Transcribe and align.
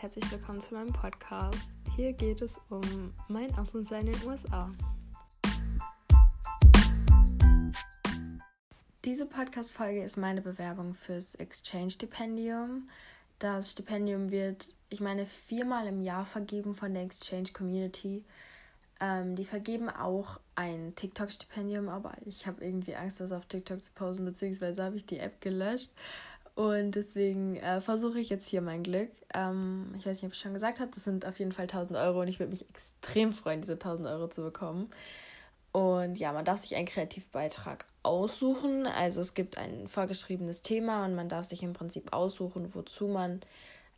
herzlich 0.00 0.32
willkommen 0.32 0.62
zu 0.62 0.72
meinem 0.72 0.94
Podcast. 0.94 1.68
Hier 1.94 2.14
geht 2.14 2.40
es 2.40 2.58
um 2.70 3.12
mein 3.28 3.54
Auslandsjahr 3.58 4.00
in 4.00 4.06
den 4.06 4.26
USA. 4.26 4.72
Diese 9.04 9.26
Podcast-Folge 9.26 10.02
ist 10.02 10.16
meine 10.16 10.40
Bewerbung 10.40 10.94
fürs 10.94 11.34
Exchange-Stipendium. 11.34 12.88
Das 13.40 13.72
Stipendium 13.72 14.30
wird, 14.30 14.74
ich 14.88 15.00
meine, 15.00 15.26
viermal 15.26 15.86
im 15.86 16.00
Jahr 16.00 16.24
vergeben 16.24 16.74
von 16.74 16.94
der 16.94 17.02
Exchange 17.02 17.50
Community. 17.52 18.24
Ähm, 19.00 19.36
die 19.36 19.44
vergeben 19.44 19.90
auch 19.90 20.40
ein 20.54 20.94
TikTok-Stipendium, 20.94 21.90
aber 21.90 22.14
ich 22.24 22.46
habe 22.46 22.64
irgendwie 22.64 22.96
Angst, 22.96 23.20
das 23.20 23.32
auf 23.32 23.44
TikTok 23.44 23.84
zu 23.84 23.92
posten, 23.92 24.24
beziehungsweise 24.24 24.82
habe 24.82 24.96
ich 24.96 25.04
die 25.04 25.18
App 25.18 25.42
gelöscht. 25.42 25.90
Und 26.60 26.94
deswegen 26.94 27.56
äh, 27.56 27.80
versuche 27.80 28.20
ich 28.20 28.28
jetzt 28.28 28.46
hier 28.46 28.60
mein 28.60 28.82
Glück. 28.82 29.08
Ähm, 29.32 29.94
ich 29.96 30.04
weiß 30.04 30.20
nicht, 30.20 30.26
ob 30.26 30.34
ich 30.34 30.38
schon 30.38 30.52
gesagt 30.52 30.78
habe, 30.78 30.90
das 30.94 31.04
sind 31.04 31.24
auf 31.24 31.38
jeden 31.38 31.52
Fall 31.52 31.62
1000 31.62 31.98
Euro 31.98 32.20
und 32.20 32.28
ich 32.28 32.38
würde 32.38 32.50
mich 32.50 32.68
extrem 32.68 33.32
freuen, 33.32 33.62
diese 33.62 33.72
1000 33.78 34.06
Euro 34.06 34.28
zu 34.28 34.42
bekommen. 34.42 34.90
Und 35.72 36.16
ja, 36.16 36.34
man 36.34 36.44
darf 36.44 36.58
sich 36.58 36.76
einen 36.76 36.84
Kreativbeitrag 36.84 37.86
aussuchen. 38.02 38.86
Also 38.86 39.22
es 39.22 39.32
gibt 39.32 39.56
ein 39.56 39.88
vorgeschriebenes 39.88 40.60
Thema 40.60 41.06
und 41.06 41.14
man 41.14 41.30
darf 41.30 41.46
sich 41.46 41.62
im 41.62 41.72
Prinzip 41.72 42.12
aussuchen, 42.12 42.74
wozu 42.74 43.08
man, 43.08 43.40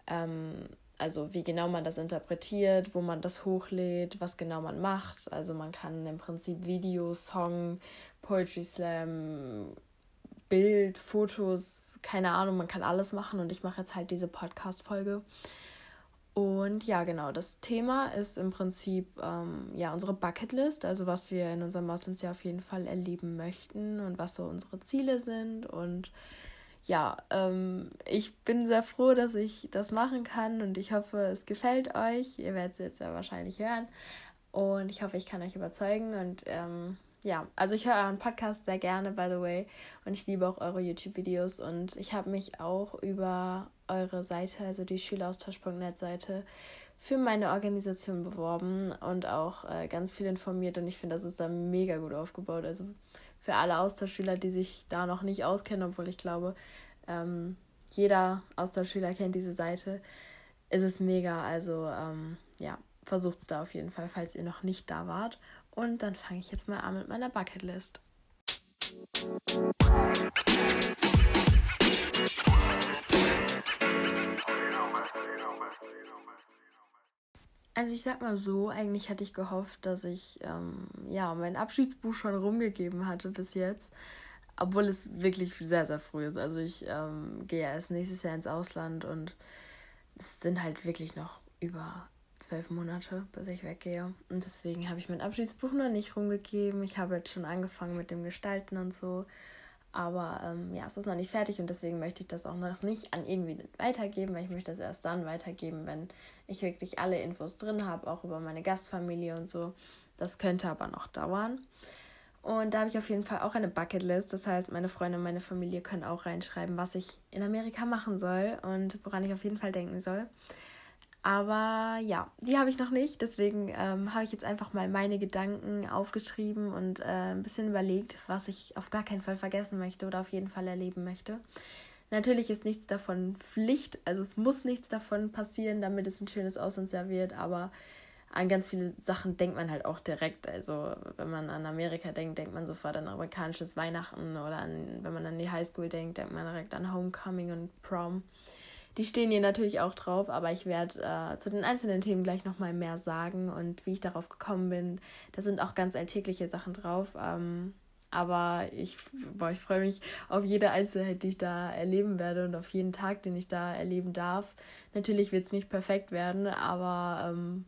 ähm, 0.06 0.68
also 0.98 1.34
wie 1.34 1.42
genau 1.42 1.66
man 1.66 1.82
das 1.82 1.98
interpretiert, 1.98 2.94
wo 2.94 3.00
man 3.00 3.22
das 3.22 3.44
hochlädt, 3.44 4.20
was 4.20 4.36
genau 4.36 4.60
man 4.60 4.80
macht. 4.80 5.32
Also 5.32 5.52
man 5.52 5.72
kann 5.72 6.06
im 6.06 6.18
Prinzip 6.18 6.64
Video, 6.64 7.12
Song, 7.12 7.80
Poetry 8.20 8.62
Slam, 8.62 9.72
Bild, 10.52 10.98
Fotos, 10.98 11.98
keine 12.02 12.32
Ahnung, 12.32 12.58
man 12.58 12.68
kann 12.68 12.82
alles 12.82 13.14
machen 13.14 13.40
und 13.40 13.50
ich 13.50 13.62
mache 13.62 13.80
jetzt 13.80 13.94
halt 13.94 14.10
diese 14.10 14.28
Podcast-Folge. 14.28 15.22
Und 16.34 16.84
ja, 16.84 17.04
genau, 17.04 17.32
das 17.32 17.60
Thema 17.60 18.08
ist 18.08 18.36
im 18.36 18.50
Prinzip 18.50 19.06
ähm, 19.22 19.70
ja 19.74 19.94
unsere 19.94 20.12
Bucketlist, 20.12 20.84
also 20.84 21.06
was 21.06 21.30
wir 21.30 21.50
in 21.54 21.62
unserem 21.62 21.88
Auslandsjahr 21.88 22.32
auf 22.32 22.44
jeden 22.44 22.60
Fall 22.60 22.86
erleben 22.86 23.38
möchten 23.38 24.00
und 24.00 24.18
was 24.18 24.34
so 24.34 24.44
unsere 24.44 24.78
Ziele 24.80 25.20
sind. 25.20 25.64
Und 25.64 26.12
ja, 26.84 27.16
ähm, 27.30 27.90
ich 28.06 28.36
bin 28.40 28.66
sehr 28.66 28.82
froh, 28.82 29.14
dass 29.14 29.34
ich 29.34 29.68
das 29.70 29.90
machen 29.90 30.22
kann 30.22 30.60
und 30.60 30.76
ich 30.76 30.92
hoffe, 30.92 31.16
es 31.28 31.46
gefällt 31.46 31.94
euch. 31.94 32.38
Ihr 32.38 32.52
werdet 32.52 32.72
es 32.72 32.78
jetzt 32.78 33.00
ja 33.00 33.14
wahrscheinlich 33.14 33.58
hören. 33.58 33.88
Und 34.50 34.90
ich 34.90 35.02
hoffe, 35.02 35.16
ich 35.16 35.24
kann 35.24 35.40
euch 35.40 35.56
überzeugen 35.56 36.12
und 36.12 36.42
ähm, 36.44 36.98
ja, 37.22 37.46
also 37.54 37.74
ich 37.74 37.86
höre 37.86 37.94
euren 37.94 38.18
Podcast 38.18 38.66
sehr 38.66 38.78
gerne, 38.78 39.12
by 39.12 39.26
the 39.28 39.40
way. 39.40 39.66
Und 40.04 40.14
ich 40.14 40.26
liebe 40.26 40.48
auch 40.48 40.60
eure 40.60 40.80
YouTube-Videos. 40.80 41.60
Und 41.60 41.96
ich 41.96 42.12
habe 42.12 42.30
mich 42.30 42.60
auch 42.60 43.00
über 43.02 43.70
eure 43.86 44.24
Seite, 44.24 44.64
also 44.64 44.84
die 44.84 44.98
Schüleraustausch.net 44.98 45.98
Seite, 45.98 46.44
für 46.98 47.18
meine 47.18 47.50
Organisation 47.50 48.22
beworben 48.22 48.92
und 48.92 49.26
auch 49.26 49.68
äh, 49.68 49.88
ganz 49.88 50.12
viel 50.12 50.26
informiert. 50.26 50.78
Und 50.78 50.86
ich 50.86 50.98
finde, 50.98 51.16
das 51.16 51.24
ist 51.24 51.38
da 51.38 51.48
mega 51.48 51.96
gut 51.96 52.12
aufgebaut. 52.12 52.64
Also 52.64 52.84
für 53.40 53.54
alle 53.54 53.78
Austauschschüler, 53.78 54.36
die 54.36 54.50
sich 54.50 54.86
da 54.88 55.06
noch 55.06 55.22
nicht 55.22 55.44
auskennen, 55.44 55.88
obwohl 55.88 56.08
ich 56.08 56.16
glaube, 56.16 56.54
ähm, 57.08 57.56
jeder 57.90 58.42
Austauschschüler 58.56 59.14
kennt 59.14 59.34
diese 59.34 59.52
Seite, 59.52 60.00
ist 60.70 60.82
es 60.82 61.00
mega. 61.00 61.42
Also 61.42 61.86
ähm, 61.88 62.36
ja, 62.58 62.78
versucht 63.04 63.40
es 63.40 63.46
da 63.46 63.62
auf 63.62 63.74
jeden 63.74 63.90
Fall, 63.90 64.08
falls 64.08 64.34
ihr 64.34 64.44
noch 64.44 64.62
nicht 64.62 64.90
da 64.90 65.06
wart. 65.06 65.38
Und 65.74 66.02
dann 66.02 66.14
fange 66.14 66.40
ich 66.40 66.50
jetzt 66.50 66.68
mal 66.68 66.80
an 66.80 66.94
mit 66.94 67.08
meiner 67.08 67.30
Bucketlist. 67.30 68.00
Also 77.74 77.94
ich 77.94 78.02
sag 78.02 78.20
mal 78.20 78.36
so, 78.36 78.68
eigentlich 78.68 79.08
hatte 79.08 79.24
ich 79.24 79.32
gehofft, 79.32 79.86
dass 79.86 80.04
ich 80.04 80.38
ähm, 80.42 80.88
ja 81.08 81.34
mein 81.34 81.56
Abschiedsbuch 81.56 82.14
schon 82.14 82.34
rumgegeben 82.34 83.06
hatte 83.06 83.30
bis 83.30 83.54
jetzt. 83.54 83.90
Obwohl 84.56 84.84
es 84.84 85.08
wirklich 85.10 85.54
sehr, 85.54 85.86
sehr 85.86 85.98
früh 85.98 86.26
ist. 86.26 86.36
Also 86.36 86.58
ich 86.58 86.84
ähm, 86.86 87.46
gehe 87.46 87.62
erst 87.62 87.90
nächstes 87.90 88.22
Jahr 88.22 88.34
ins 88.34 88.46
Ausland 88.46 89.06
und 89.06 89.34
es 90.16 90.40
sind 90.40 90.62
halt 90.62 90.84
wirklich 90.84 91.16
noch 91.16 91.40
über 91.60 92.08
zwölf 92.42 92.70
Monate, 92.70 93.26
bis 93.32 93.48
ich 93.48 93.64
weggehe. 93.64 94.12
Und 94.28 94.44
deswegen 94.44 94.88
habe 94.88 94.98
ich 94.98 95.08
mein 95.08 95.20
Abschiedsbuch 95.20 95.72
noch 95.72 95.88
nicht 95.88 96.16
rumgegeben. 96.16 96.82
Ich 96.82 96.98
habe 96.98 97.16
jetzt 97.16 97.30
schon 97.30 97.44
angefangen 97.44 97.96
mit 97.96 98.10
dem 98.10 98.24
Gestalten 98.24 98.76
und 98.76 98.94
so. 98.94 99.24
Aber 99.92 100.40
ähm, 100.42 100.72
ja, 100.74 100.86
es 100.86 100.96
ist 100.96 101.06
noch 101.06 101.14
nicht 101.14 101.30
fertig 101.30 101.60
und 101.60 101.68
deswegen 101.68 101.98
möchte 101.98 102.22
ich 102.22 102.28
das 102.28 102.46
auch 102.46 102.56
noch 102.56 102.80
nicht 102.82 103.12
an 103.12 103.26
irgendwie 103.26 103.58
weitergeben, 103.76 104.34
weil 104.34 104.44
ich 104.44 104.50
möchte 104.50 104.70
das 104.72 104.78
erst 104.78 105.04
dann 105.04 105.26
weitergeben, 105.26 105.86
wenn 105.86 106.08
ich 106.46 106.62
wirklich 106.62 106.98
alle 106.98 107.20
Infos 107.20 107.58
drin 107.58 107.86
habe, 107.86 108.10
auch 108.10 108.24
über 108.24 108.40
meine 108.40 108.62
Gastfamilie 108.62 109.36
und 109.36 109.50
so. 109.50 109.74
Das 110.16 110.38
könnte 110.38 110.68
aber 110.68 110.88
noch 110.88 111.08
dauern. 111.08 111.60
Und 112.40 112.74
da 112.74 112.80
habe 112.80 112.88
ich 112.88 112.98
auf 112.98 113.08
jeden 113.08 113.24
Fall 113.24 113.40
auch 113.40 113.54
eine 113.54 113.68
Bucketlist. 113.68 114.32
Das 114.32 114.46
heißt, 114.46 114.72
meine 114.72 114.88
Freunde 114.88 115.18
und 115.18 115.24
meine 115.24 115.40
Familie 115.40 115.80
können 115.80 116.04
auch 116.04 116.26
reinschreiben, 116.26 116.76
was 116.76 116.94
ich 116.94 117.18
in 117.30 117.42
Amerika 117.42 117.84
machen 117.84 118.18
soll 118.18 118.58
und 118.62 118.98
woran 119.04 119.24
ich 119.24 119.32
auf 119.32 119.44
jeden 119.44 119.58
Fall 119.58 119.72
denken 119.72 120.00
soll. 120.00 120.26
Aber 121.22 121.98
ja, 122.02 122.30
die 122.40 122.58
habe 122.58 122.68
ich 122.68 122.78
noch 122.78 122.90
nicht. 122.90 123.22
Deswegen 123.22 123.68
ähm, 123.68 124.12
habe 124.12 124.24
ich 124.24 124.32
jetzt 124.32 124.44
einfach 124.44 124.72
mal 124.72 124.88
meine 124.88 125.18
Gedanken 125.18 125.88
aufgeschrieben 125.88 126.72
und 126.72 127.00
äh, 127.00 127.32
ein 127.32 127.42
bisschen 127.44 127.68
überlegt, 127.68 128.18
was 128.26 128.48
ich 128.48 128.76
auf 128.76 128.90
gar 128.90 129.04
keinen 129.04 129.22
Fall 129.22 129.36
vergessen 129.36 129.78
möchte 129.78 130.06
oder 130.06 130.20
auf 130.20 130.30
jeden 130.30 130.48
Fall 130.48 130.66
erleben 130.66 131.04
möchte. 131.04 131.38
Natürlich 132.10 132.50
ist 132.50 132.64
nichts 132.64 132.86
davon 132.86 133.36
Pflicht, 133.36 133.98
also 134.04 134.20
es 134.20 134.36
muss 134.36 134.64
nichts 134.64 134.88
davon 134.88 135.32
passieren, 135.32 135.80
damit 135.80 136.06
es 136.06 136.20
ein 136.20 136.28
schönes 136.28 136.58
Auslandsjahr 136.58 137.08
wird, 137.08 137.32
aber 137.32 137.70
an 138.32 138.48
ganz 138.48 138.68
viele 138.68 138.92
Sachen 139.00 139.38
denkt 139.38 139.56
man 139.56 139.70
halt 139.70 139.86
auch 139.86 140.00
direkt. 140.00 140.48
Also 140.48 140.94
wenn 141.16 141.30
man 141.30 141.48
an 141.48 141.64
Amerika 141.64 142.12
denkt, 142.12 142.36
denkt 142.36 142.52
man 142.52 142.66
sofort 142.66 142.96
an 142.96 143.08
amerikanisches 143.08 143.76
Weihnachten 143.76 144.36
oder 144.36 144.58
an, 144.58 144.98
wenn 145.02 145.14
man 145.14 145.24
an 145.24 145.38
die 145.38 145.50
Highschool 145.50 145.88
denkt, 145.88 146.18
denkt 146.18 146.32
man 146.32 146.44
direkt 146.44 146.74
an 146.74 146.92
Homecoming 146.92 147.52
und 147.52 147.82
Prom. 147.82 148.22
Die 148.98 149.04
stehen 149.04 149.30
hier 149.30 149.40
natürlich 149.40 149.80
auch 149.80 149.94
drauf, 149.94 150.28
aber 150.28 150.52
ich 150.52 150.66
werde 150.66 151.00
äh, 151.00 151.38
zu 151.38 151.50
den 151.50 151.64
einzelnen 151.64 152.00
Themen 152.00 152.24
gleich 152.24 152.44
nochmal 152.44 152.74
mehr 152.74 152.98
sagen 152.98 153.48
und 153.48 153.86
wie 153.86 153.92
ich 153.92 154.00
darauf 154.00 154.28
gekommen 154.28 154.68
bin. 154.68 155.00
Da 155.32 155.40
sind 155.42 155.60
auch 155.60 155.74
ganz 155.74 155.96
alltägliche 155.96 156.46
Sachen 156.46 156.74
drauf. 156.74 157.14
Ähm, 157.18 157.74
aber 158.10 158.66
ich, 158.72 158.98
ich 159.52 159.60
freue 159.60 159.80
mich 159.80 160.02
auf 160.28 160.44
jede 160.44 160.70
Einzelheit, 160.70 161.22
die 161.22 161.30
ich 161.30 161.38
da 161.38 161.72
erleben 161.72 162.18
werde 162.18 162.44
und 162.44 162.54
auf 162.54 162.68
jeden 162.68 162.92
Tag, 162.92 163.22
den 163.22 163.34
ich 163.34 163.48
da 163.48 163.74
erleben 163.74 164.12
darf. 164.12 164.54
Natürlich 164.92 165.32
wird 165.32 165.46
es 165.46 165.52
nicht 165.52 165.70
perfekt 165.70 166.12
werden, 166.12 166.46
aber 166.46 167.30
ähm, 167.30 167.64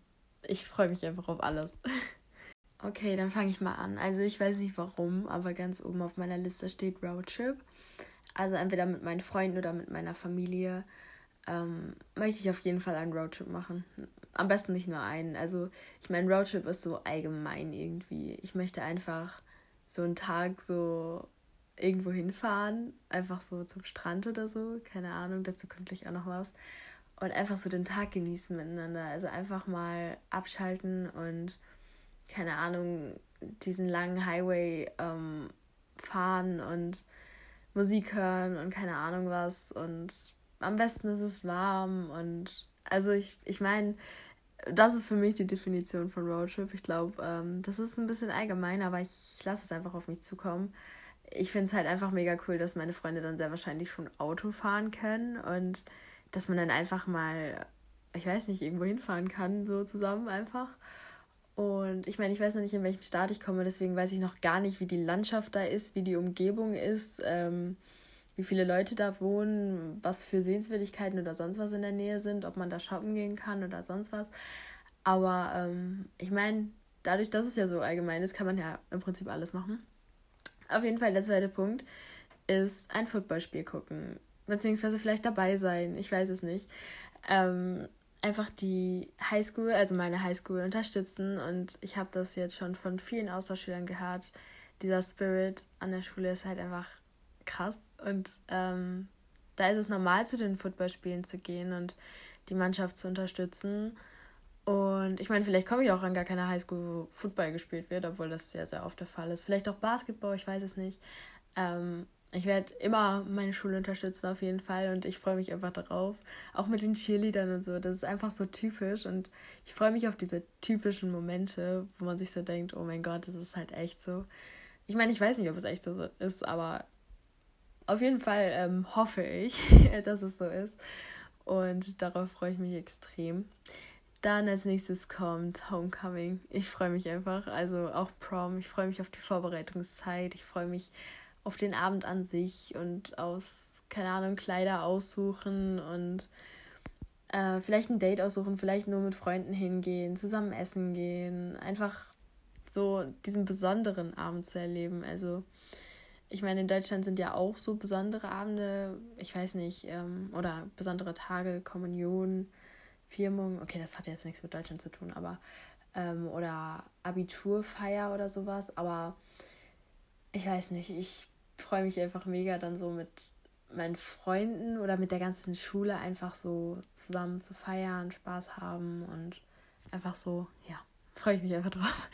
ich 0.46 0.66
freue 0.66 0.90
mich 0.90 1.04
einfach 1.04 1.28
auf 1.28 1.42
alles. 1.42 1.78
Okay, 2.82 3.16
dann 3.16 3.30
fange 3.30 3.48
ich 3.50 3.62
mal 3.62 3.76
an. 3.76 3.96
Also 3.96 4.20
ich 4.20 4.38
weiß 4.38 4.58
nicht 4.58 4.76
warum, 4.76 5.26
aber 5.26 5.54
ganz 5.54 5.82
oben 5.82 6.02
auf 6.02 6.18
meiner 6.18 6.36
Liste 6.36 6.68
steht 6.68 7.02
Roadtrip. 7.02 7.56
Also 8.34 8.56
entweder 8.56 8.84
mit 8.84 9.02
meinen 9.02 9.20
Freunden 9.20 9.56
oder 9.56 9.72
mit 9.72 9.90
meiner 9.90 10.12
Familie 10.12 10.84
ähm, 11.46 11.94
möchte 12.14 12.40
ich 12.40 12.50
auf 12.50 12.60
jeden 12.60 12.80
Fall 12.80 12.94
einen 12.94 13.12
Roadtrip 13.12 13.48
machen. 13.48 13.84
Am 14.32 14.48
besten 14.48 14.72
nicht 14.72 14.88
nur 14.88 15.00
einen. 15.00 15.36
Also, 15.36 15.68
ich 16.02 16.10
meine, 16.10 16.32
Roadtrip 16.32 16.66
ist 16.66 16.82
so 16.82 17.02
allgemein 17.04 17.72
irgendwie. 17.72 18.34
Ich 18.42 18.54
möchte 18.54 18.82
einfach 18.82 19.42
so 19.88 20.02
einen 20.02 20.16
Tag 20.16 20.62
so 20.62 21.28
irgendwo 21.76 22.12
hinfahren, 22.12 22.92
einfach 23.08 23.40
so 23.40 23.64
zum 23.64 23.84
Strand 23.84 24.26
oder 24.26 24.48
so, 24.48 24.80
keine 24.84 25.12
Ahnung, 25.12 25.42
dazu 25.42 25.66
kommt 25.66 25.88
gleich 25.88 26.06
auch 26.06 26.12
noch 26.12 26.26
was. 26.26 26.52
Und 27.20 27.32
einfach 27.32 27.56
so 27.56 27.68
den 27.68 27.84
Tag 27.84 28.12
genießen 28.12 28.56
miteinander. 28.56 29.04
Also 29.04 29.28
einfach 29.28 29.66
mal 29.66 30.18
abschalten 30.30 31.08
und, 31.10 31.58
keine 32.28 32.56
Ahnung, 32.56 33.18
diesen 33.40 33.88
langen 33.88 34.26
Highway 34.26 34.90
ähm, 34.98 35.50
fahren 35.96 36.60
und 36.60 37.04
Musik 37.72 38.14
hören 38.14 38.56
und 38.56 38.70
keine 38.70 38.96
Ahnung 38.96 39.28
was 39.28 39.72
und 39.72 40.33
am 40.64 40.76
besten 40.76 41.08
ist 41.08 41.20
es 41.20 41.44
warm 41.44 42.10
und 42.10 42.66
also 42.84 43.10
ich, 43.12 43.38
ich 43.44 43.60
meine, 43.60 43.94
das 44.70 44.94
ist 44.94 45.06
für 45.06 45.16
mich 45.16 45.34
die 45.34 45.46
Definition 45.46 46.10
von 46.10 46.26
Roadtrip. 46.26 46.72
Ich 46.74 46.82
glaube, 46.82 47.22
ähm, 47.22 47.62
das 47.62 47.78
ist 47.78 47.98
ein 47.98 48.06
bisschen 48.06 48.30
allgemein, 48.30 48.82
aber 48.82 49.00
ich 49.00 49.38
lasse 49.44 49.64
es 49.64 49.72
einfach 49.72 49.94
auf 49.94 50.08
mich 50.08 50.22
zukommen. 50.22 50.72
Ich 51.30 51.50
finde 51.50 51.66
es 51.66 51.72
halt 51.72 51.86
einfach 51.86 52.10
mega 52.10 52.36
cool, 52.46 52.58
dass 52.58 52.76
meine 52.76 52.92
Freunde 52.92 53.20
dann 53.20 53.36
sehr 53.36 53.50
wahrscheinlich 53.50 53.90
schon 53.90 54.10
Auto 54.18 54.52
fahren 54.52 54.90
können 54.90 55.38
und 55.38 55.84
dass 56.30 56.48
man 56.48 56.58
dann 56.58 56.70
einfach 56.70 57.06
mal, 57.06 57.66
ich 58.14 58.26
weiß 58.26 58.48
nicht, 58.48 58.62
irgendwo 58.62 58.84
hinfahren 58.84 59.28
kann, 59.28 59.66
so 59.66 59.84
zusammen 59.84 60.28
einfach. 60.28 60.68
Und 61.56 62.08
ich 62.08 62.18
meine, 62.18 62.32
ich 62.32 62.40
weiß 62.40 62.54
noch 62.54 62.62
nicht, 62.62 62.74
in 62.74 62.82
welchen 62.82 63.02
Staat 63.02 63.30
ich 63.30 63.40
komme, 63.40 63.64
deswegen 63.64 63.94
weiß 63.94 64.12
ich 64.12 64.18
noch 64.18 64.40
gar 64.40 64.60
nicht, 64.60 64.80
wie 64.80 64.86
die 64.86 65.02
Landschaft 65.02 65.54
da 65.54 65.62
ist, 65.62 65.94
wie 65.94 66.02
die 66.02 66.16
Umgebung 66.16 66.74
ist. 66.74 67.22
Ähm, 67.24 67.76
wie 68.36 68.44
viele 68.44 68.64
Leute 68.64 68.94
da 68.94 69.20
wohnen, 69.20 69.98
was 70.02 70.22
für 70.22 70.42
Sehenswürdigkeiten 70.42 71.18
oder 71.18 71.34
sonst 71.34 71.58
was 71.58 71.72
in 71.72 71.82
der 71.82 71.92
Nähe 71.92 72.20
sind, 72.20 72.44
ob 72.44 72.56
man 72.56 72.70
da 72.70 72.80
shoppen 72.80 73.14
gehen 73.14 73.36
kann 73.36 73.62
oder 73.62 73.82
sonst 73.82 74.12
was. 74.12 74.30
Aber 75.04 75.52
ähm, 75.54 76.06
ich 76.18 76.30
meine, 76.30 76.68
dadurch, 77.02 77.30
dass 77.30 77.46
es 77.46 77.56
ja 77.56 77.66
so 77.66 77.80
allgemein 77.80 78.22
ist, 78.22 78.34
kann 78.34 78.46
man 78.46 78.58
ja 78.58 78.78
im 78.90 79.00
Prinzip 79.00 79.28
alles 79.28 79.52
machen. 79.52 79.84
Auf 80.68 80.82
jeden 80.82 80.98
Fall 80.98 81.12
der 81.12 81.22
zweite 81.22 81.48
Punkt 81.48 81.84
ist 82.46 82.94
ein 82.94 83.06
Footballspiel 83.06 83.64
gucken, 83.64 84.18
beziehungsweise 84.46 84.98
vielleicht 84.98 85.24
dabei 85.24 85.56
sein, 85.56 85.96
ich 85.96 86.10
weiß 86.10 86.28
es 86.28 86.42
nicht. 86.42 86.70
Ähm, 87.28 87.88
einfach 88.24 88.48
die 88.48 89.12
Highschool, 89.30 89.72
also 89.72 89.94
meine 89.94 90.22
Highschool 90.22 90.60
unterstützen. 90.62 91.38
Und 91.38 91.74
ich 91.82 91.96
habe 91.96 92.08
das 92.12 92.34
jetzt 92.34 92.56
schon 92.56 92.74
von 92.74 92.98
vielen 92.98 93.28
Austauschschülern 93.28 93.86
gehört. 93.86 94.32
Dieser 94.82 95.02
Spirit 95.02 95.64
an 95.78 95.90
der 95.90 96.02
Schule 96.02 96.32
ist 96.32 96.46
halt 96.46 96.58
einfach 96.58 96.86
krass. 97.46 97.90
Und 98.04 98.36
ähm, 98.48 99.08
da 99.56 99.68
ist 99.68 99.78
es 99.78 99.88
normal, 99.88 100.26
zu 100.26 100.36
den 100.36 100.56
Footballspielen 100.56 101.24
zu 101.24 101.38
gehen 101.38 101.72
und 101.72 101.96
die 102.48 102.54
Mannschaft 102.54 102.98
zu 102.98 103.08
unterstützen. 103.08 103.96
Und 104.64 105.20
ich 105.20 105.28
meine, 105.28 105.44
vielleicht 105.44 105.68
komme 105.68 105.84
ich 105.84 105.90
auch 105.90 106.02
an 106.02 106.14
gar 106.14 106.24
keine 106.24 106.48
Highschool, 106.48 106.78
wo 106.78 107.08
Football 107.12 107.52
gespielt 107.52 107.90
wird, 107.90 108.06
obwohl 108.06 108.30
das 108.30 108.50
sehr, 108.50 108.66
sehr 108.66 108.84
oft 108.86 108.98
der 108.98 109.06
Fall 109.06 109.30
ist. 109.30 109.44
Vielleicht 109.44 109.68
auch 109.68 109.76
Basketball, 109.76 110.34
ich 110.34 110.46
weiß 110.46 110.62
es 110.62 110.76
nicht. 110.76 111.00
Ähm, 111.54 112.06
ich 112.32 112.46
werde 112.46 112.72
immer 112.80 113.24
meine 113.28 113.52
Schule 113.52 113.76
unterstützen, 113.76 114.26
auf 114.26 114.42
jeden 114.42 114.60
Fall. 114.60 114.92
Und 114.92 115.04
ich 115.04 115.18
freue 115.18 115.36
mich 115.36 115.52
einfach 115.52 115.70
darauf. 115.70 116.16
Auch 116.52 116.66
mit 116.66 116.82
den 116.82 116.94
Cheerleadern 116.94 117.54
und 117.54 117.64
so. 117.64 117.78
Das 117.78 117.96
ist 117.96 118.04
einfach 118.04 118.30
so 118.30 118.46
typisch. 118.46 119.06
Und 119.06 119.30
ich 119.66 119.74
freue 119.74 119.92
mich 119.92 120.08
auf 120.08 120.16
diese 120.16 120.42
typischen 120.60 121.12
Momente, 121.12 121.86
wo 121.98 122.06
man 122.06 122.18
sich 122.18 122.32
so 122.32 122.42
denkt: 122.42 122.74
Oh 122.74 122.84
mein 122.84 123.02
Gott, 123.02 123.28
das 123.28 123.34
ist 123.34 123.56
halt 123.56 123.72
echt 123.72 124.00
so. 124.00 124.24
Ich 124.86 124.96
meine, 124.96 125.12
ich 125.12 125.20
weiß 125.20 125.38
nicht, 125.38 125.50
ob 125.50 125.56
es 125.56 125.64
echt 125.64 125.84
so 125.84 126.08
ist, 126.18 126.46
aber 126.46 126.84
auf 127.86 128.00
jeden 128.00 128.20
Fall 128.20 128.50
ähm, 128.52 128.86
hoffe 128.94 129.22
ich, 129.22 129.58
dass 130.04 130.22
es 130.22 130.38
so 130.38 130.46
ist. 130.46 130.74
Und 131.44 132.00
darauf 132.00 132.30
freue 132.32 132.52
ich 132.52 132.58
mich 132.58 132.74
extrem. 132.74 133.44
Dann 134.22 134.48
als 134.48 134.64
nächstes 134.64 135.08
kommt 135.08 135.70
Homecoming. 135.70 136.40
Ich 136.48 136.68
freue 136.68 136.88
mich 136.88 137.08
einfach. 137.10 137.46
Also 137.46 137.92
auch 137.92 138.10
Prom. 138.20 138.56
Ich 138.58 138.68
freue 138.68 138.86
mich 138.86 139.00
auf 139.02 139.10
die 139.10 139.18
Vorbereitungszeit. 139.18 140.34
Ich 140.34 140.44
freue 140.44 140.66
mich 140.66 140.90
auf 141.44 141.58
den 141.58 141.74
Abend 141.74 142.06
an 142.06 142.26
sich 142.26 142.74
und 142.74 143.18
aus, 143.18 143.66
keine 143.90 144.08
Ahnung, 144.08 144.36
Kleider 144.36 144.82
aussuchen 144.82 145.78
und 145.78 146.30
äh, 147.28 147.60
vielleicht 147.60 147.90
ein 147.90 147.98
Date 147.98 148.22
aussuchen, 148.22 148.56
vielleicht 148.56 148.88
nur 148.88 149.00
mit 149.00 149.14
Freunden 149.14 149.52
hingehen, 149.52 150.16
zusammen 150.16 150.52
essen 150.52 150.94
gehen. 150.94 151.56
Einfach 151.56 152.06
so 152.70 153.04
diesen 153.26 153.44
besonderen 153.44 154.16
Abend 154.16 154.46
zu 154.46 154.58
erleben. 154.58 155.04
Also 155.04 155.44
ich 156.28 156.42
meine, 156.42 156.60
in 156.60 156.68
Deutschland 156.68 157.04
sind 157.04 157.18
ja 157.18 157.34
auch 157.34 157.56
so 157.56 157.74
besondere 157.74 158.30
Abende, 158.30 158.98
ich 159.16 159.34
weiß 159.34 159.54
nicht, 159.54 159.84
ähm, 159.88 160.30
oder 160.36 160.68
besondere 160.76 161.14
Tage, 161.14 161.60
Kommunion, 161.60 162.48
Firmung, 163.08 163.60
okay, 163.62 163.78
das 163.78 163.98
hat 163.98 164.06
jetzt 164.06 164.24
nichts 164.24 164.42
mit 164.42 164.54
Deutschland 164.54 164.82
zu 164.82 164.90
tun, 164.90 165.12
aber 165.12 165.38
ähm, 165.94 166.28
oder 166.28 166.84
Abiturfeier 167.02 168.12
oder 168.12 168.28
sowas, 168.28 168.76
aber 168.76 169.14
ich 170.32 170.46
weiß 170.46 170.72
nicht, 170.72 170.90
ich 170.90 171.26
freue 171.56 171.84
mich 171.84 172.00
einfach 172.00 172.26
mega 172.26 172.58
dann 172.58 172.78
so 172.78 172.90
mit 172.90 173.08
meinen 173.72 173.96
Freunden 173.96 174.78
oder 174.78 174.96
mit 174.96 175.10
der 175.10 175.18
ganzen 175.18 175.54
Schule 175.54 175.96
einfach 175.96 176.34
so 176.34 176.82
zusammen 176.94 177.40
zu 177.40 177.54
feiern, 177.54 178.10
Spaß 178.12 178.56
haben 178.56 179.04
und 179.04 179.40
einfach 179.90 180.14
so, 180.14 180.46
ja, 180.68 180.76
freue 181.14 181.36
ich 181.36 181.42
mich 181.42 181.54
einfach 181.54 181.70
drauf. 181.70 182.08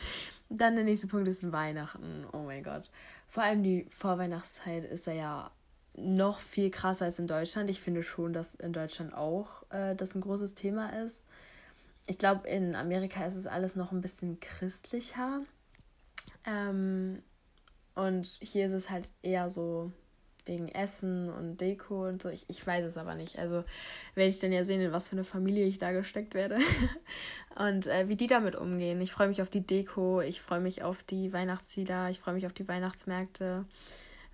Dann 0.49 0.75
der 0.75 0.83
nächste 0.83 1.07
Punkt 1.07 1.27
ist 1.27 1.49
Weihnachten. 1.51 2.25
Oh 2.33 2.39
mein 2.39 2.63
Gott. 2.63 2.89
Vor 3.31 3.43
allem 3.43 3.63
die 3.63 3.87
Vorweihnachtszeit 3.91 4.83
ist 4.83 5.07
ja 5.07 5.51
noch 5.95 6.41
viel 6.41 6.69
krasser 6.69 7.05
als 7.05 7.17
in 7.17 7.27
Deutschland. 7.27 7.69
Ich 7.69 7.79
finde 7.79 8.03
schon, 8.03 8.33
dass 8.33 8.55
in 8.55 8.73
Deutschland 8.73 9.13
auch 9.13 9.63
äh, 9.69 9.95
das 9.95 10.15
ein 10.15 10.19
großes 10.19 10.53
Thema 10.53 10.89
ist. 11.01 11.23
Ich 12.07 12.17
glaube, 12.17 12.45
in 12.49 12.75
Amerika 12.75 13.25
ist 13.25 13.35
es 13.35 13.47
alles 13.47 13.77
noch 13.77 13.93
ein 13.93 14.01
bisschen 14.01 14.41
christlicher. 14.41 15.43
Ähm, 16.45 17.23
und 17.95 18.27
hier 18.41 18.65
ist 18.65 18.73
es 18.73 18.89
halt 18.89 19.09
eher 19.21 19.49
so 19.49 19.93
wegen 20.45 20.67
Essen 20.69 21.29
und 21.29 21.61
Deko 21.61 22.07
und 22.07 22.21
so. 22.21 22.29
Ich, 22.29 22.45
ich 22.47 22.65
weiß 22.65 22.85
es 22.85 22.97
aber 22.97 23.15
nicht. 23.15 23.39
Also 23.39 23.63
werde 24.15 24.29
ich 24.29 24.39
dann 24.39 24.51
ja 24.51 24.65
sehen, 24.65 24.81
in 24.81 24.91
was 24.91 25.09
für 25.09 25.15
eine 25.15 25.23
Familie 25.23 25.65
ich 25.65 25.77
da 25.77 25.91
gesteckt 25.91 26.33
werde. 26.33 26.57
und 27.55 27.87
äh, 27.87 28.07
wie 28.07 28.15
die 28.15 28.27
damit 28.27 28.55
umgehen. 28.55 29.01
Ich 29.01 29.11
freue 29.11 29.27
mich 29.27 29.41
auf 29.41 29.49
die 29.49 29.65
Deko, 29.65 30.21
ich 30.21 30.41
freue 30.41 30.61
mich 30.61 30.83
auf 30.83 31.03
die 31.03 31.31
Weihnachtslieder, 31.33 32.09
ich 32.09 32.19
freue 32.19 32.33
mich 32.33 32.45
auf 32.45 32.53
die 32.53 32.67
Weihnachtsmärkte 32.67 33.65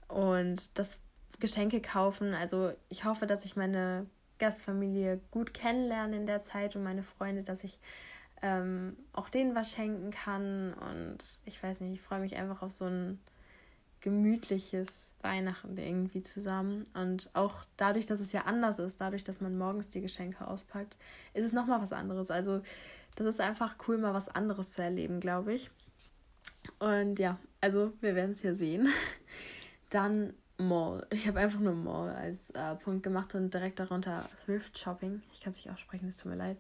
und 0.07 0.77
das 0.77 0.98
Geschenke 1.39 1.81
kaufen. 1.81 2.33
Also 2.33 2.71
ich 2.89 3.06
hoffe, 3.06 3.27
dass 3.27 3.45
ich 3.45 3.56
meine 3.56 4.06
Gastfamilie 4.39 5.19
gut 5.31 5.53
kennenlerne 5.53 6.15
in 6.15 6.25
der 6.25 6.42
Zeit 6.42 6.75
und 6.75 6.83
meine 6.83 7.03
Freunde, 7.03 7.44
dass 7.44 7.63
ich 7.63 7.80
ähm, 8.42 8.95
auch 9.13 9.30
denen 9.30 9.56
was 9.56 9.71
schenken 9.71 10.12
kann. 10.12 10.74
Und 10.74 11.18
ich 11.45 11.62
weiß 11.62 11.81
nicht, 11.81 11.94
ich 11.94 12.01
freue 12.01 12.19
mich 12.19 12.36
einfach 12.36 12.62
auf 12.62 12.71
so 12.71 12.86
ein 12.86 13.19
gemütliches 14.07 15.13
Weihnachten 15.21 15.77
irgendwie 15.77 16.24
zusammen. 16.24 16.86
Und 16.94 17.30
auch 17.33 17.65
dadurch, 17.75 18.06
dass 18.06 18.21
es 18.21 18.31
ja 18.31 18.44
anders 18.44 18.80
ist, 18.80 19.01
dadurch, 19.01 19.25
dass 19.25 19.42
man 19.42 19.57
morgens 19.57 19.89
die 19.89 20.00
Geschenke 20.00 20.48
auspackt, 20.48 20.95
ist 21.33 21.44
es 21.44 21.51
nochmal 21.51 21.81
was 21.81 21.92
anderes. 21.92 22.31
Also 22.31 22.62
das 23.15 23.27
ist 23.27 23.42
einfach 23.42 23.75
cool, 23.86 23.98
mal 23.98 24.13
was 24.13 24.30
anderes 24.30 24.71
zu 24.71 24.81
erleben, 24.81 25.19
glaube 25.19 25.56
ich. 25.56 25.71
Und 26.80 27.19
ja, 27.19 27.38
also 27.59 27.92
wir 28.00 28.15
werden 28.15 28.31
es 28.31 28.39
hier 28.39 28.56
sehen. 28.56 28.88
Dann 29.89 30.33
Mall. 30.57 31.06
Ich 31.12 31.27
habe 31.27 31.39
einfach 31.39 31.60
nur 31.60 31.75
Mall 31.75 32.10
als 32.15 32.51
äh, 32.51 32.75
Punkt 32.75 33.03
gemacht 33.03 33.36
und 33.36 33.53
direkt 33.53 33.77
darunter 33.81 34.30
Thrift 34.45 34.80
Shopping. 34.80 35.21
Ich 35.33 35.42
kann 35.42 35.51
es 35.51 35.57
nicht 35.57 35.69
aussprechen, 35.69 36.07
es 36.07 36.15
tut 36.15 36.31
mir 36.31 36.38
leid. 36.38 36.57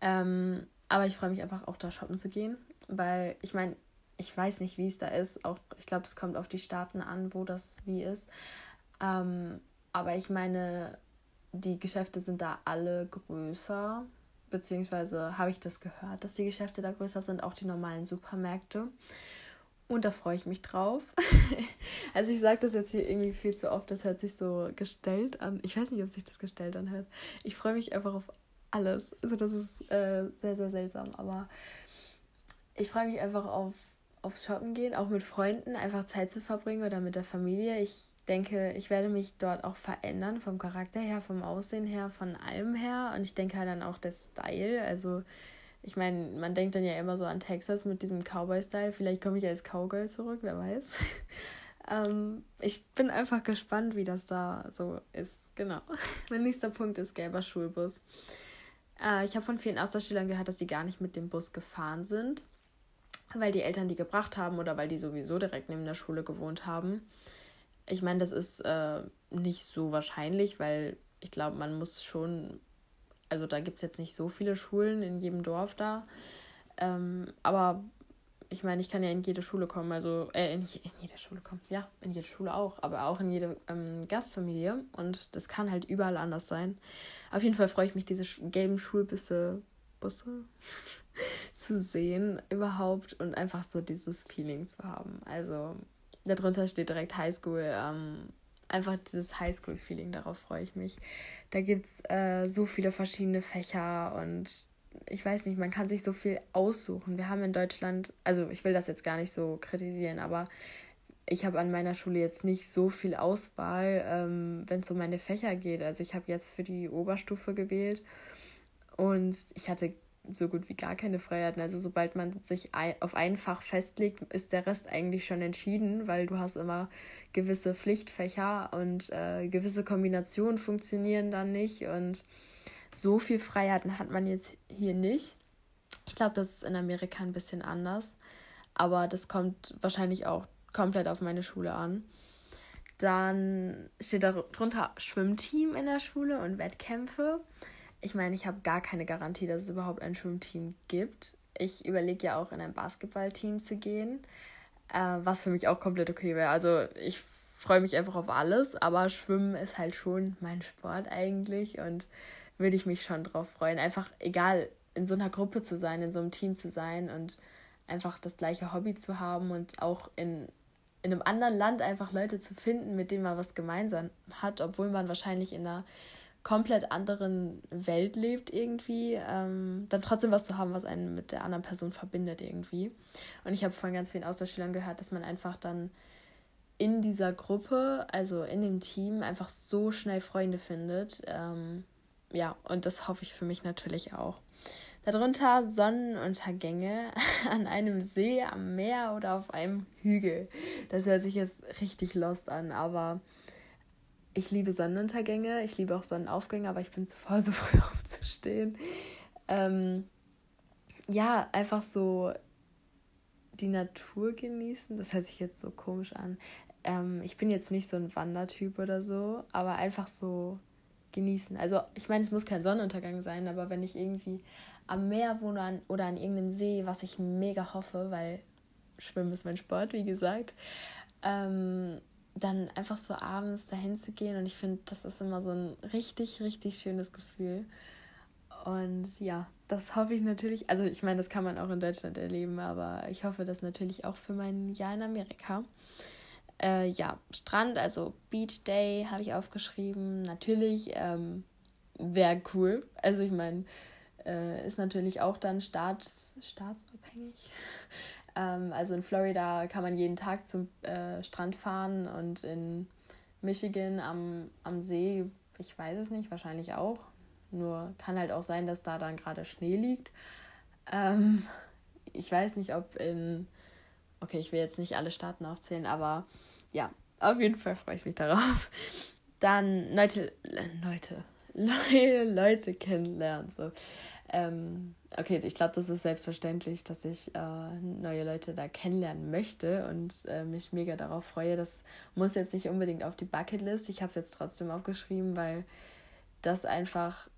Ähm, 0.00 0.66
aber 0.88 1.04
ich 1.04 1.18
freue 1.18 1.28
mich 1.28 1.42
einfach 1.42 1.68
auch 1.68 1.76
da 1.76 1.90
shoppen 1.90 2.16
zu 2.16 2.30
gehen, 2.30 2.56
weil 2.88 3.36
ich 3.42 3.52
meine, 3.52 3.76
ich 4.18 4.36
weiß 4.36 4.60
nicht, 4.60 4.76
wie 4.76 4.88
es 4.88 4.98
da 4.98 5.08
ist. 5.08 5.44
Auch 5.44 5.58
ich 5.78 5.86
glaube, 5.86 6.02
das 6.02 6.16
kommt 6.16 6.36
auf 6.36 6.48
die 6.48 6.58
Staaten 6.58 7.00
an, 7.00 7.32
wo 7.32 7.44
das 7.44 7.76
wie 7.86 8.02
ist. 8.02 8.28
Ähm, 9.00 9.60
aber 9.92 10.16
ich 10.16 10.28
meine, 10.28 10.98
die 11.52 11.78
Geschäfte 11.78 12.20
sind 12.20 12.42
da 12.42 12.58
alle 12.64 13.06
größer, 13.06 14.04
beziehungsweise 14.50 15.38
habe 15.38 15.50
ich 15.50 15.60
das 15.60 15.80
gehört, 15.80 16.24
dass 16.24 16.34
die 16.34 16.44
Geschäfte 16.44 16.82
da 16.82 16.92
größer 16.92 17.22
sind, 17.22 17.42
auch 17.42 17.54
die 17.54 17.64
normalen 17.64 18.04
Supermärkte. 18.04 18.88
Und 19.86 20.04
da 20.04 20.10
freue 20.10 20.36
ich 20.36 20.44
mich 20.44 20.60
drauf. 20.60 21.02
also 22.14 22.30
ich 22.30 22.40
sage 22.40 22.58
das 22.60 22.74
jetzt 22.74 22.90
hier 22.90 23.08
irgendwie 23.08 23.32
viel 23.32 23.56
zu 23.56 23.70
oft, 23.72 23.90
das 23.90 24.04
hört 24.04 24.20
sich 24.20 24.34
so 24.34 24.68
gestellt 24.76 25.40
an. 25.40 25.60
Ich 25.62 25.76
weiß 25.76 25.92
nicht, 25.92 26.02
ob 26.02 26.10
sich 26.10 26.24
das 26.24 26.38
gestellt 26.38 26.76
anhört. 26.76 27.06
Ich 27.42 27.56
freue 27.56 27.72
mich 27.72 27.94
einfach 27.94 28.12
auf 28.12 28.24
alles. 28.70 29.16
Also 29.22 29.36
das 29.36 29.52
ist 29.52 29.90
äh, 29.90 30.28
sehr, 30.42 30.56
sehr 30.56 30.70
seltsam, 30.70 31.14
aber 31.16 31.48
ich 32.74 32.90
freue 32.90 33.06
mich 33.06 33.20
einfach 33.20 33.46
auf 33.46 33.72
aufs 34.22 34.44
Shoppen 34.46 34.74
gehen, 34.74 34.94
auch 34.94 35.08
mit 35.08 35.22
Freunden, 35.22 35.76
einfach 35.76 36.06
Zeit 36.06 36.30
zu 36.30 36.40
verbringen 36.40 36.84
oder 36.84 37.00
mit 37.00 37.14
der 37.14 37.24
Familie. 37.24 37.80
Ich 37.80 38.08
denke, 38.28 38.72
ich 38.72 38.90
werde 38.90 39.08
mich 39.08 39.34
dort 39.38 39.64
auch 39.64 39.76
verändern, 39.76 40.40
vom 40.40 40.58
Charakter 40.58 41.00
her, 41.00 41.20
vom 41.20 41.42
Aussehen 41.42 41.86
her, 41.86 42.10
von 42.10 42.36
allem 42.36 42.74
her. 42.74 43.12
Und 43.14 43.22
ich 43.22 43.34
denke 43.34 43.56
halt 43.56 43.68
dann 43.68 43.82
auch 43.82 43.98
der 43.98 44.12
Style. 44.12 44.82
Also, 44.82 45.22
ich 45.82 45.96
meine, 45.96 46.28
man 46.38 46.54
denkt 46.54 46.74
dann 46.74 46.84
ja 46.84 46.98
immer 46.98 47.16
so 47.16 47.24
an 47.24 47.40
Texas 47.40 47.84
mit 47.84 48.02
diesem 48.02 48.22
Cowboy-Style. 48.24 48.92
Vielleicht 48.92 49.22
komme 49.22 49.38
ich 49.38 49.46
als 49.46 49.62
Cowgirl 49.62 50.08
zurück, 50.08 50.40
wer 50.42 50.58
weiß. 50.58 50.98
ähm, 51.90 52.44
ich 52.60 52.86
bin 52.90 53.10
einfach 53.10 53.42
gespannt, 53.42 53.96
wie 53.96 54.04
das 54.04 54.26
da 54.26 54.66
so 54.70 55.00
ist. 55.12 55.48
Genau. 55.54 55.80
mein 56.30 56.42
nächster 56.42 56.70
Punkt 56.70 56.98
ist 56.98 57.14
gelber 57.14 57.42
Schulbus. 57.42 58.00
Äh, 59.02 59.24
ich 59.24 59.36
habe 59.36 59.46
von 59.46 59.58
vielen 59.58 59.78
Austauschschülern 59.78 60.28
gehört, 60.28 60.48
dass 60.48 60.58
sie 60.58 60.66
gar 60.66 60.84
nicht 60.84 61.00
mit 61.00 61.16
dem 61.16 61.28
Bus 61.28 61.52
gefahren 61.52 62.04
sind 62.04 62.44
weil 63.34 63.52
die 63.52 63.62
Eltern 63.62 63.88
die 63.88 63.96
gebracht 63.96 64.36
haben 64.36 64.58
oder 64.58 64.76
weil 64.76 64.88
die 64.88 64.98
sowieso 64.98 65.38
direkt 65.38 65.68
neben 65.68 65.84
der 65.84 65.94
Schule 65.94 66.22
gewohnt 66.22 66.66
haben. 66.66 67.02
Ich 67.86 68.02
meine, 68.02 68.18
das 68.18 68.32
ist 68.32 68.60
äh, 68.60 69.02
nicht 69.30 69.64
so 69.64 69.92
wahrscheinlich, 69.92 70.58
weil 70.60 70.96
ich 71.20 71.30
glaube, 71.30 71.56
man 71.56 71.78
muss 71.78 72.02
schon, 72.02 72.60
also 73.28 73.46
da 73.46 73.60
gibt 73.60 73.76
es 73.76 73.82
jetzt 73.82 73.98
nicht 73.98 74.14
so 74.14 74.28
viele 74.28 74.56
Schulen 74.56 75.02
in 75.02 75.18
jedem 75.20 75.42
Dorf 75.42 75.74
da. 75.74 76.04
Ähm, 76.76 77.32
aber 77.42 77.82
ich 78.50 78.64
meine, 78.64 78.80
ich 78.80 78.88
kann 78.88 79.02
ja 79.02 79.10
in 79.10 79.22
jede 79.22 79.42
Schule 79.42 79.66
kommen, 79.66 79.92
also 79.92 80.30
äh, 80.32 80.54
in, 80.54 80.62
in 80.62 80.90
jede 81.00 81.18
Schule 81.18 81.40
kommen, 81.40 81.60
ja, 81.68 81.88
in 82.00 82.12
jede 82.12 82.26
Schule 82.26 82.54
auch, 82.54 82.82
aber 82.82 83.04
auch 83.04 83.20
in 83.20 83.30
jede 83.30 83.56
ähm, 83.68 84.06
Gastfamilie 84.08 84.84
und 84.92 85.34
das 85.36 85.48
kann 85.48 85.70
halt 85.70 85.84
überall 85.84 86.16
anders 86.16 86.48
sein. 86.48 86.78
Auf 87.30 87.42
jeden 87.42 87.54
Fall 87.54 87.68
freue 87.68 87.86
ich 87.86 87.94
mich, 87.94 88.06
diese 88.06 88.24
gelben 88.40 88.78
Schulbusse, 88.78 89.60
Busse, 90.00 90.44
zu 91.54 91.80
sehen 91.80 92.40
überhaupt 92.50 93.14
und 93.14 93.34
einfach 93.34 93.62
so 93.62 93.80
dieses 93.80 94.24
Feeling 94.24 94.68
zu 94.68 94.82
haben. 94.84 95.18
Also 95.24 95.76
darunter 96.24 96.66
steht 96.68 96.88
direkt 96.88 97.16
Highschool. 97.16 97.64
Ähm, 97.64 98.28
einfach 98.68 98.96
dieses 99.10 99.40
Highschool-Feeling, 99.40 100.12
darauf 100.12 100.38
freue 100.38 100.62
ich 100.62 100.76
mich. 100.76 100.96
Da 101.50 101.60
gibt 101.60 101.86
es 101.86 102.02
äh, 102.08 102.48
so 102.48 102.66
viele 102.66 102.92
verschiedene 102.92 103.42
Fächer 103.42 104.14
und 104.20 104.66
ich 105.08 105.24
weiß 105.24 105.46
nicht, 105.46 105.58
man 105.58 105.70
kann 105.70 105.88
sich 105.88 106.02
so 106.02 106.12
viel 106.12 106.40
aussuchen. 106.52 107.16
Wir 107.16 107.28
haben 107.28 107.42
in 107.42 107.52
Deutschland, 107.52 108.12
also 108.24 108.48
ich 108.50 108.64
will 108.64 108.72
das 108.72 108.86
jetzt 108.86 109.04
gar 109.04 109.16
nicht 109.16 109.32
so 109.32 109.58
kritisieren, 109.60 110.18
aber 110.18 110.44
ich 111.26 111.44
habe 111.44 111.58
an 111.58 111.70
meiner 111.70 111.94
Schule 111.94 112.18
jetzt 112.18 112.44
nicht 112.44 112.70
so 112.70 112.88
viel 112.88 113.14
Auswahl, 113.14 114.02
ähm, 114.06 114.64
wenn 114.66 114.80
es 114.80 114.90
um 114.90 114.98
meine 114.98 115.18
Fächer 115.18 115.56
geht. 115.56 115.82
Also 115.82 116.02
ich 116.02 116.14
habe 116.14 116.24
jetzt 116.28 116.54
für 116.54 116.64
die 116.64 116.88
Oberstufe 116.88 117.54
gewählt 117.54 118.02
und 118.98 119.36
ich 119.54 119.70
hatte 119.70 119.94
so 120.32 120.48
gut 120.48 120.68
wie 120.68 120.74
gar 120.74 120.94
keine 120.94 121.18
Freiheiten. 121.18 121.62
Also 121.62 121.78
sobald 121.78 122.16
man 122.16 122.42
sich 122.42 122.70
auf 123.00 123.14
ein 123.14 123.36
Fach 123.36 123.62
festlegt, 123.62 124.22
ist 124.32 124.52
der 124.52 124.66
Rest 124.66 124.88
eigentlich 124.88 125.24
schon 125.24 125.40
entschieden, 125.40 126.06
weil 126.06 126.26
du 126.26 126.38
hast 126.38 126.56
immer 126.56 126.90
gewisse 127.32 127.74
Pflichtfächer 127.74 128.70
und 128.72 129.10
äh, 129.10 129.48
gewisse 129.48 129.84
Kombinationen 129.84 130.58
funktionieren 130.58 131.30
dann 131.30 131.52
nicht. 131.52 131.86
Und 131.86 132.24
so 132.92 133.18
viel 133.18 133.38
Freiheiten 133.38 133.98
hat 133.98 134.10
man 134.10 134.26
jetzt 134.26 134.52
hier 134.68 134.94
nicht. 134.94 135.36
Ich 136.06 136.16
glaube, 136.16 136.34
das 136.34 136.48
ist 136.48 136.64
in 136.64 136.76
Amerika 136.76 137.22
ein 137.22 137.32
bisschen 137.32 137.62
anders. 137.62 138.16
Aber 138.74 139.06
das 139.06 139.28
kommt 139.28 139.76
wahrscheinlich 139.80 140.26
auch 140.26 140.46
komplett 140.72 141.06
auf 141.06 141.20
meine 141.20 141.44
Schule 141.44 141.72
an. 141.72 142.04
Dann 142.98 143.90
steht 144.00 144.24
darunter 144.24 144.90
Schwimmteam 144.96 145.76
in 145.76 145.86
der 145.86 146.00
Schule 146.00 146.40
und 146.40 146.58
Wettkämpfe. 146.58 147.40
Ich 148.00 148.14
meine, 148.14 148.34
ich 148.34 148.46
habe 148.46 148.60
gar 148.62 148.80
keine 148.80 149.04
Garantie, 149.04 149.46
dass 149.46 149.62
es 149.62 149.68
überhaupt 149.68 150.02
ein 150.02 150.14
Schwimmteam 150.14 150.74
gibt. 150.88 151.36
Ich 151.56 151.86
überlege 151.86 152.26
ja 152.26 152.36
auch 152.36 152.52
in 152.52 152.60
ein 152.60 152.72
Basketballteam 152.72 153.60
zu 153.60 153.76
gehen, 153.76 154.20
äh, 154.92 155.16
was 155.24 155.42
für 155.42 155.50
mich 155.50 155.66
auch 155.66 155.80
komplett 155.80 156.08
okay 156.10 156.36
wäre. 156.36 156.50
Also 156.50 156.86
ich 156.94 157.22
freue 157.56 157.80
mich 157.80 157.96
einfach 157.96 158.14
auf 158.14 158.28
alles, 158.28 158.76
aber 158.76 159.10
Schwimmen 159.10 159.56
ist 159.56 159.78
halt 159.78 159.94
schon 159.94 160.36
mein 160.40 160.62
Sport 160.62 161.10
eigentlich 161.10 161.80
und 161.80 162.06
würde 162.56 162.76
ich 162.76 162.86
mich 162.86 163.02
schon 163.02 163.24
drauf 163.24 163.48
freuen. 163.50 163.78
Einfach 163.78 164.10
egal, 164.20 164.68
in 164.94 165.06
so 165.06 165.14
einer 165.14 165.30
Gruppe 165.30 165.62
zu 165.62 165.76
sein, 165.76 166.02
in 166.02 166.12
so 166.12 166.20
einem 166.20 166.30
Team 166.30 166.54
zu 166.54 166.70
sein 166.70 167.10
und 167.10 167.36
einfach 167.88 168.18
das 168.18 168.36
gleiche 168.36 168.72
Hobby 168.72 168.94
zu 168.94 169.18
haben 169.18 169.50
und 169.50 169.82
auch 169.82 170.10
in 170.14 170.48
in 171.02 171.12
einem 171.12 171.22
anderen 171.22 171.56
Land 171.56 171.82
einfach 171.82 172.12
Leute 172.12 172.40
zu 172.40 172.54
finden, 172.54 172.96
mit 172.96 173.10
denen 173.10 173.22
man 173.22 173.38
was 173.38 173.54
gemeinsam 173.54 174.10
hat, 174.30 174.60
obwohl 174.60 174.90
man 174.90 175.08
wahrscheinlich 175.08 175.52
in 175.52 175.66
einer 175.66 175.84
komplett 176.42 176.92
anderen 176.92 177.62
Welt 177.70 178.16
lebt 178.16 178.52
irgendwie, 178.52 179.14
ähm, 179.14 179.86
dann 179.88 180.00
trotzdem 180.00 180.30
was 180.30 180.46
zu 180.46 180.56
haben, 180.56 180.72
was 180.72 180.84
einen 180.84 181.14
mit 181.14 181.32
der 181.32 181.44
anderen 181.44 181.62
Person 181.62 181.92
verbindet 181.92 182.40
irgendwie. 182.40 182.90
Und 183.44 183.52
ich 183.52 183.64
habe 183.64 183.74
von 183.74 183.92
ganz 183.92 184.12
vielen 184.12 184.24
Austauschschülern 184.24 184.72
gehört, 184.72 185.00
dass 185.00 185.10
man 185.10 185.24
einfach 185.24 185.56
dann 185.56 185.90
in 186.78 187.02
dieser 187.02 187.32
Gruppe, 187.32 188.06
also 188.12 188.44
in 188.44 188.62
dem 188.62 188.80
Team, 188.80 189.22
einfach 189.22 189.48
so 189.48 189.90
schnell 189.90 190.20
Freunde 190.20 190.58
findet. 190.58 191.20
Ähm, 191.26 191.84
ja, 192.32 192.56
und 192.64 192.86
das 192.86 193.08
hoffe 193.08 193.24
ich 193.24 193.34
für 193.34 193.44
mich 193.44 193.64
natürlich 193.64 194.14
auch. 194.14 194.40
Darunter 195.04 195.68
Sonnenuntergänge 195.68 197.10
an 197.50 197.66
einem 197.66 198.00
See, 198.00 198.42
am 198.42 198.76
Meer 198.76 199.14
oder 199.16 199.34
auf 199.34 199.50
einem 199.50 199.86
Hügel. 200.02 200.48
Das 200.88 201.06
hört 201.06 201.22
sich 201.22 201.34
jetzt 201.34 201.56
richtig 201.80 202.14
lost 202.14 202.48
an, 202.48 202.72
aber 202.72 203.20
ich 204.34 204.50
liebe 204.50 204.72
Sonnenuntergänge, 204.72 205.64
ich 205.64 205.78
liebe 205.78 205.96
auch 205.96 206.02
Sonnenaufgänge, 206.02 206.68
aber 206.68 206.80
ich 206.80 206.90
bin 206.90 207.06
zu 207.06 207.16
faul, 207.16 207.42
so 207.42 207.52
früh 207.52 207.78
aufzustehen. 207.78 208.76
Ähm, 209.48 210.04
ja, 211.08 211.48
einfach 211.52 211.82
so 211.82 212.32
die 213.54 213.68
Natur 213.68 214.32
genießen. 214.32 214.98
Das 214.98 215.14
hört 215.14 215.26
sich 215.26 215.40
jetzt 215.40 215.60
so 215.60 215.70
komisch 215.70 216.12
an. 216.14 216.38
Ähm, 216.84 217.20
ich 217.22 217.36
bin 217.36 217.50
jetzt 217.50 217.70
nicht 217.70 217.88
so 217.88 217.96
ein 217.96 218.14
Wandertyp 218.14 218.78
oder 218.78 219.02
so, 219.02 219.44
aber 219.52 219.76
einfach 219.76 220.06
so 220.06 220.58
genießen. 221.12 221.56
Also 221.56 221.80
ich 221.94 222.08
meine, 222.08 222.24
es 222.24 222.30
muss 222.30 222.44
kein 222.44 222.62
Sonnenuntergang 222.62 223.22
sein, 223.22 223.48
aber 223.48 223.70
wenn 223.70 223.82
ich 223.82 223.96
irgendwie 223.96 224.42
am 224.86 225.08
Meer 225.08 225.40
wohne 225.40 225.82
oder 225.88 226.04
an 226.06 226.16
irgendeinem 226.16 226.52
See, 226.52 226.82
was 226.84 227.02
ich 227.02 227.18
mega 227.18 227.74
hoffe, 227.74 228.10
weil 228.10 228.40
Schwimmen 228.98 229.32
ist 229.32 229.44
mein 229.44 229.56
Sport, 229.56 229.92
wie 229.92 230.04
gesagt, 230.04 230.54
ähm, 231.22 232.00
dann 232.38 232.70
einfach 232.74 232.98
so 232.98 233.14
abends 233.14 233.66
dahin 233.66 233.96
zu 233.96 234.12
gehen 234.12 234.36
und 234.36 234.46
ich 234.46 234.56
finde, 234.56 234.80
das 234.84 235.04
ist 235.04 235.20
immer 235.20 235.42
so 235.42 235.50
ein 235.50 235.76
richtig, 235.92 236.40
richtig 236.40 236.78
schönes 236.78 237.12
Gefühl. 237.12 237.64
Und 238.64 239.20
ja, 239.20 239.46
das 239.68 239.96
hoffe 239.96 240.14
ich 240.14 240.22
natürlich, 240.22 240.68
also 240.68 240.84
ich 240.84 241.02
meine, 241.02 241.18
das 241.18 241.28
kann 241.28 241.44
man 241.44 241.58
auch 241.58 241.70
in 241.70 241.80
Deutschland 241.80 242.18
erleben, 242.18 242.58
aber 242.58 243.08
ich 243.10 243.24
hoffe 243.24 243.44
das 243.44 243.62
natürlich 243.62 244.04
auch 244.04 244.16
für 244.16 244.32
mein 244.32 244.74
Jahr 244.74 244.94
in 244.94 245.02
Amerika. 245.02 245.62
Äh, 246.60 246.88
ja, 246.88 247.18
Strand, 247.30 247.78
also 247.78 248.14
Beach 248.30 248.64
Day 248.64 249.06
habe 249.10 249.22
ich 249.22 249.32
aufgeschrieben. 249.32 250.22
Natürlich 250.22 250.90
ähm, 250.94 251.44
wäre 251.98 252.42
cool. 252.54 252.86
Also 252.96 253.22
ich 253.22 253.30
meine, 253.30 253.64
äh, 254.26 254.66
ist 254.66 254.78
natürlich 254.78 255.20
auch 255.20 255.36
dann 255.36 255.60
staats, 255.60 256.34
staatsabhängig. 256.40 257.34
ähm, 258.36 258.72
also 258.72 258.94
in 258.94 259.02
Florida 259.02 259.66
kann 259.66 259.82
man 259.82 259.96
jeden 259.96 260.16
Tag 260.16 260.46
zum 260.48 260.68
äh, 260.82 261.22
Strand 261.22 261.56
fahren 261.56 262.06
und 262.06 262.44
in 262.44 262.86
Michigan 263.42 264.00
am, 264.00 264.50
am 264.64 264.82
See, 264.82 265.24
ich 265.58 265.76
weiß 265.78 265.98
es 265.98 266.10
nicht, 266.10 266.30
wahrscheinlich 266.30 266.74
auch. 266.74 266.98
Nur 267.50 267.94
kann 267.98 268.18
halt 268.18 268.32
auch 268.32 268.42
sein, 268.42 268.66
dass 268.66 268.82
da 268.82 268.98
dann 268.98 269.16
gerade 269.16 269.44
Schnee 269.44 269.76
liegt. 269.76 270.10
Ähm, 270.92 271.42
ich 272.12 272.30
weiß 272.30 272.56
nicht, 272.56 272.74
ob 272.74 272.96
in. 272.96 273.46
Okay, 274.20 274.38
ich 274.38 274.50
will 274.50 274.58
jetzt 274.58 274.80
nicht 274.80 274.96
alle 274.96 275.12
Staaten 275.12 275.46
aufzählen, 275.46 275.86
aber 275.86 276.26
ja, 276.72 276.90
auf 277.20 277.38
jeden 277.38 277.56
Fall 277.56 277.76
freue 277.76 277.94
ich 277.94 278.04
mich 278.04 278.16
darauf. 278.16 278.70
Dann 279.40 279.94
Leute, 279.94 280.32
Leute, 280.82 281.22
neue 281.58 282.24
Leute 282.24 282.74
kennenlernen. 282.74 283.50
So. 283.56 283.70
Ähm, 284.30 284.94
okay, 285.16 285.40
ich 285.42 285.54
glaube, 285.54 285.74
das 285.74 285.88
ist 285.88 286.02
selbstverständlich, 286.02 286.84
dass 286.84 287.04
ich 287.04 287.34
äh, 287.34 287.80
neue 287.80 288.24
Leute 288.24 288.52
da 288.52 288.68
kennenlernen 288.68 289.30
möchte 289.30 289.86
und 289.88 290.14
äh, 290.26 290.44
mich 290.44 290.72
mega 290.72 290.96
darauf 290.96 291.24
freue. 291.24 291.56
Das 291.56 291.82
muss 292.14 292.34
jetzt 292.34 292.52
nicht 292.52 292.68
unbedingt 292.68 293.04
auf 293.04 293.16
die 293.16 293.24
Bucketlist. 293.24 293.88
Ich 293.88 294.02
habe 294.02 294.10
es 294.10 294.14
jetzt 294.14 294.34
trotzdem 294.34 294.70
aufgeschrieben, 294.70 295.36
weil 295.36 295.64
das 296.42 296.64
einfach 296.64 297.28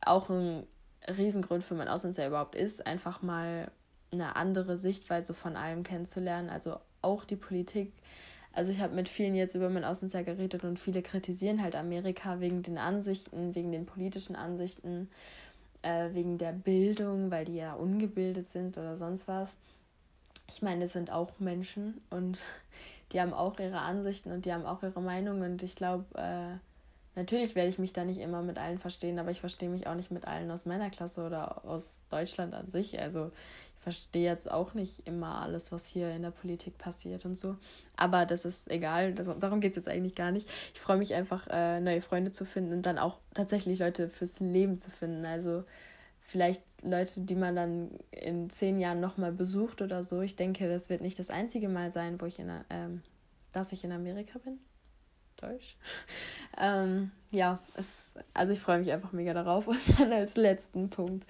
auch 0.00 0.30
ein 0.30 0.66
Riesengrund 1.06 1.64
für 1.64 1.74
mein 1.74 1.88
Auslandsjahr 1.88 2.28
überhaupt 2.28 2.54
ist, 2.54 2.86
einfach 2.86 3.22
mal 3.22 3.70
eine 4.10 4.36
andere 4.36 4.78
Sichtweise 4.78 5.34
von 5.34 5.56
allem 5.56 5.82
kennenzulernen. 5.82 6.48
Also 6.48 6.78
auch 7.02 7.24
die 7.24 7.36
Politik. 7.36 7.92
Also 8.52 8.70
ich 8.70 8.80
habe 8.80 8.94
mit 8.94 9.08
vielen 9.08 9.34
jetzt 9.34 9.54
über 9.54 9.70
mein 9.70 9.84
Auslandsjahr 9.84 10.24
geredet 10.24 10.64
und 10.64 10.78
viele 10.78 11.02
kritisieren 11.02 11.62
halt 11.62 11.74
Amerika 11.74 12.40
wegen 12.40 12.62
den 12.62 12.78
Ansichten, 12.78 13.54
wegen 13.54 13.72
den 13.72 13.86
politischen 13.86 14.36
Ansichten 14.36 15.08
äh, 15.82 16.10
wegen 16.12 16.38
der 16.38 16.52
Bildung, 16.52 17.30
weil 17.30 17.44
die 17.44 17.56
ja 17.56 17.74
ungebildet 17.74 18.50
sind 18.50 18.78
oder 18.78 18.96
sonst 18.96 19.26
was. 19.26 19.56
Ich 20.48 20.62
meine, 20.62 20.84
es 20.84 20.92
sind 20.92 21.10
auch 21.10 21.30
Menschen 21.38 22.00
und 22.10 22.40
die 23.12 23.20
haben 23.20 23.32
auch 23.32 23.58
ihre 23.58 23.80
Ansichten 23.80 24.32
und 24.32 24.44
die 24.44 24.52
haben 24.52 24.66
auch 24.66 24.82
ihre 24.82 25.00
Meinung 25.00 25.40
und 25.42 25.62
ich 25.62 25.74
glaube, 25.74 26.04
äh, 26.14 26.58
natürlich 27.18 27.54
werde 27.54 27.70
ich 27.70 27.78
mich 27.78 27.92
da 27.92 28.04
nicht 28.04 28.20
immer 28.20 28.42
mit 28.42 28.58
allen 28.58 28.78
verstehen, 28.78 29.18
aber 29.18 29.30
ich 29.30 29.40
verstehe 29.40 29.68
mich 29.68 29.86
auch 29.86 29.94
nicht 29.94 30.10
mit 30.10 30.26
allen 30.26 30.50
aus 30.50 30.66
meiner 30.66 30.90
Klasse 30.90 31.26
oder 31.26 31.64
aus 31.64 32.00
Deutschland 32.10 32.54
an 32.54 32.68
sich. 32.68 33.00
Also 33.00 33.30
verstehe 33.82 34.30
jetzt 34.30 34.50
auch 34.50 34.74
nicht 34.74 35.06
immer 35.08 35.42
alles, 35.42 35.72
was 35.72 35.86
hier 35.86 36.10
in 36.10 36.22
der 36.22 36.30
Politik 36.30 36.78
passiert 36.78 37.24
und 37.24 37.36
so. 37.36 37.56
Aber 37.96 38.26
das 38.26 38.44
ist 38.44 38.70
egal, 38.70 39.12
das, 39.12 39.38
darum 39.40 39.60
geht 39.60 39.72
es 39.72 39.76
jetzt 39.76 39.88
eigentlich 39.88 40.14
gar 40.14 40.30
nicht. 40.30 40.48
Ich 40.72 40.80
freue 40.80 40.98
mich 40.98 41.14
einfach, 41.14 41.48
äh, 41.50 41.80
neue 41.80 42.00
Freunde 42.00 42.30
zu 42.30 42.44
finden 42.44 42.72
und 42.72 42.86
dann 42.86 42.98
auch 42.98 43.18
tatsächlich 43.34 43.80
Leute 43.80 44.08
fürs 44.08 44.38
Leben 44.38 44.78
zu 44.78 44.90
finden. 44.90 45.24
Also 45.24 45.64
vielleicht 46.20 46.62
Leute, 46.82 47.22
die 47.22 47.34
man 47.34 47.56
dann 47.56 47.90
in 48.12 48.48
zehn 48.50 48.78
Jahren 48.78 49.00
nochmal 49.00 49.32
besucht 49.32 49.82
oder 49.82 50.04
so. 50.04 50.20
Ich 50.20 50.36
denke, 50.36 50.68
das 50.68 50.88
wird 50.88 51.00
nicht 51.00 51.18
das 51.18 51.30
einzige 51.30 51.68
Mal 51.68 51.90
sein, 51.90 52.20
wo 52.20 52.26
ich 52.26 52.38
in, 52.38 52.52
ähm, 52.70 53.02
dass 53.52 53.72
ich 53.72 53.82
in 53.82 53.90
Amerika 53.90 54.38
bin. 54.38 54.60
Deutsch. 55.40 55.76
ähm, 56.56 57.10
ja, 57.32 57.58
es, 57.74 58.12
also 58.32 58.52
ich 58.52 58.60
freue 58.60 58.78
mich 58.78 58.92
einfach 58.92 59.10
mega 59.10 59.34
darauf. 59.34 59.66
Und 59.66 59.80
dann 59.98 60.12
als 60.12 60.36
letzten 60.36 60.88
Punkt 60.88 61.26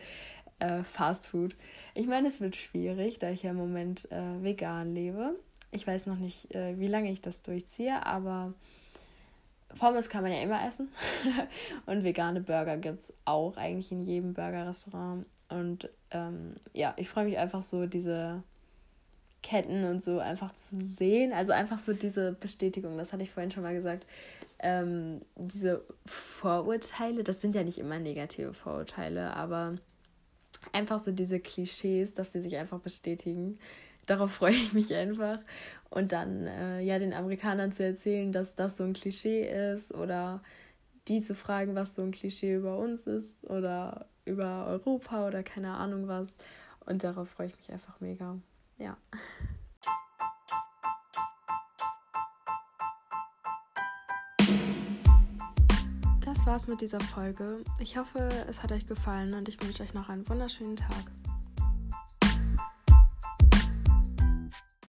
äh, 0.58 0.82
Fast 0.84 1.26
Food. 1.26 1.56
Ich 1.94 2.06
meine, 2.06 2.28
es 2.28 2.40
wird 2.40 2.56
schwierig, 2.56 3.18
da 3.18 3.30
ich 3.30 3.42
ja 3.42 3.50
im 3.50 3.56
Moment 3.56 4.10
äh, 4.10 4.42
vegan 4.42 4.94
lebe. 4.94 5.36
Ich 5.70 5.86
weiß 5.86 6.06
noch 6.06 6.16
nicht, 6.16 6.54
äh, 6.54 6.78
wie 6.78 6.88
lange 6.88 7.10
ich 7.10 7.20
das 7.20 7.42
durchziehe, 7.42 8.04
aber 8.06 8.54
Pommes 9.78 10.08
kann 10.08 10.22
man 10.22 10.32
ja 10.32 10.40
immer 10.40 10.66
essen. 10.66 10.88
und 11.86 12.04
vegane 12.04 12.40
Burger 12.40 12.76
gibt 12.76 13.00
es 13.00 13.12
auch 13.24 13.56
eigentlich 13.56 13.92
in 13.92 14.04
jedem 14.04 14.34
Burgerrestaurant. 14.34 15.26
Und 15.48 15.90
ähm, 16.10 16.54
ja, 16.72 16.94
ich 16.96 17.08
freue 17.08 17.24
mich 17.26 17.38
einfach 17.38 17.62
so, 17.62 17.86
diese 17.86 18.42
Ketten 19.42 19.84
und 19.84 20.02
so 20.02 20.18
einfach 20.18 20.54
zu 20.54 20.76
sehen. 20.82 21.32
Also 21.32 21.52
einfach 21.52 21.78
so 21.78 21.92
diese 21.92 22.32
Bestätigung, 22.32 22.96
das 22.96 23.12
hatte 23.12 23.22
ich 23.22 23.32
vorhin 23.32 23.50
schon 23.50 23.62
mal 23.62 23.74
gesagt. 23.74 24.06
Ähm, 24.60 25.20
diese 25.36 25.82
Vorurteile, 26.06 27.24
das 27.24 27.40
sind 27.40 27.54
ja 27.54 27.64
nicht 27.64 27.78
immer 27.78 27.98
negative 27.98 28.54
Vorurteile, 28.54 29.34
aber 29.36 29.74
einfach 30.72 30.98
so 30.98 31.12
diese 31.12 31.40
Klischees, 31.40 32.14
dass 32.14 32.32
sie 32.32 32.40
sich 32.40 32.56
einfach 32.56 32.80
bestätigen. 32.80 33.58
Darauf 34.06 34.32
freue 34.34 34.52
ich 34.52 34.72
mich 34.72 34.94
einfach. 34.94 35.38
Und 35.90 36.12
dann 36.12 36.46
äh, 36.46 36.80
ja 36.80 36.98
den 36.98 37.12
Amerikanern 37.12 37.72
zu 37.72 37.84
erzählen, 37.84 38.32
dass 38.32 38.54
das 38.54 38.76
so 38.76 38.84
ein 38.84 38.94
Klischee 38.94 39.72
ist 39.72 39.92
oder 39.92 40.42
die 41.08 41.20
zu 41.20 41.34
fragen, 41.34 41.74
was 41.74 41.94
so 41.94 42.02
ein 42.02 42.12
Klischee 42.12 42.54
über 42.54 42.78
uns 42.78 43.02
ist 43.06 43.42
oder 43.44 44.06
über 44.24 44.66
Europa 44.66 45.26
oder 45.26 45.42
keine 45.42 45.74
Ahnung 45.74 46.08
was. 46.08 46.36
Und 46.86 47.04
darauf 47.04 47.28
freue 47.30 47.48
ich 47.48 47.56
mich 47.56 47.72
einfach 47.72 48.00
mega. 48.00 48.38
Ja. 48.78 48.96
das 56.42 56.46
war's 56.46 56.66
mit 56.66 56.80
dieser 56.80 56.98
Folge. 56.98 57.62
Ich 57.78 57.96
hoffe, 57.96 58.28
es 58.48 58.64
hat 58.64 58.72
euch 58.72 58.88
gefallen 58.88 59.32
und 59.34 59.48
ich 59.48 59.62
wünsche 59.62 59.84
euch 59.84 59.94
noch 59.94 60.08
einen 60.08 60.28
wunderschönen 60.28 60.74
Tag. 60.74 61.12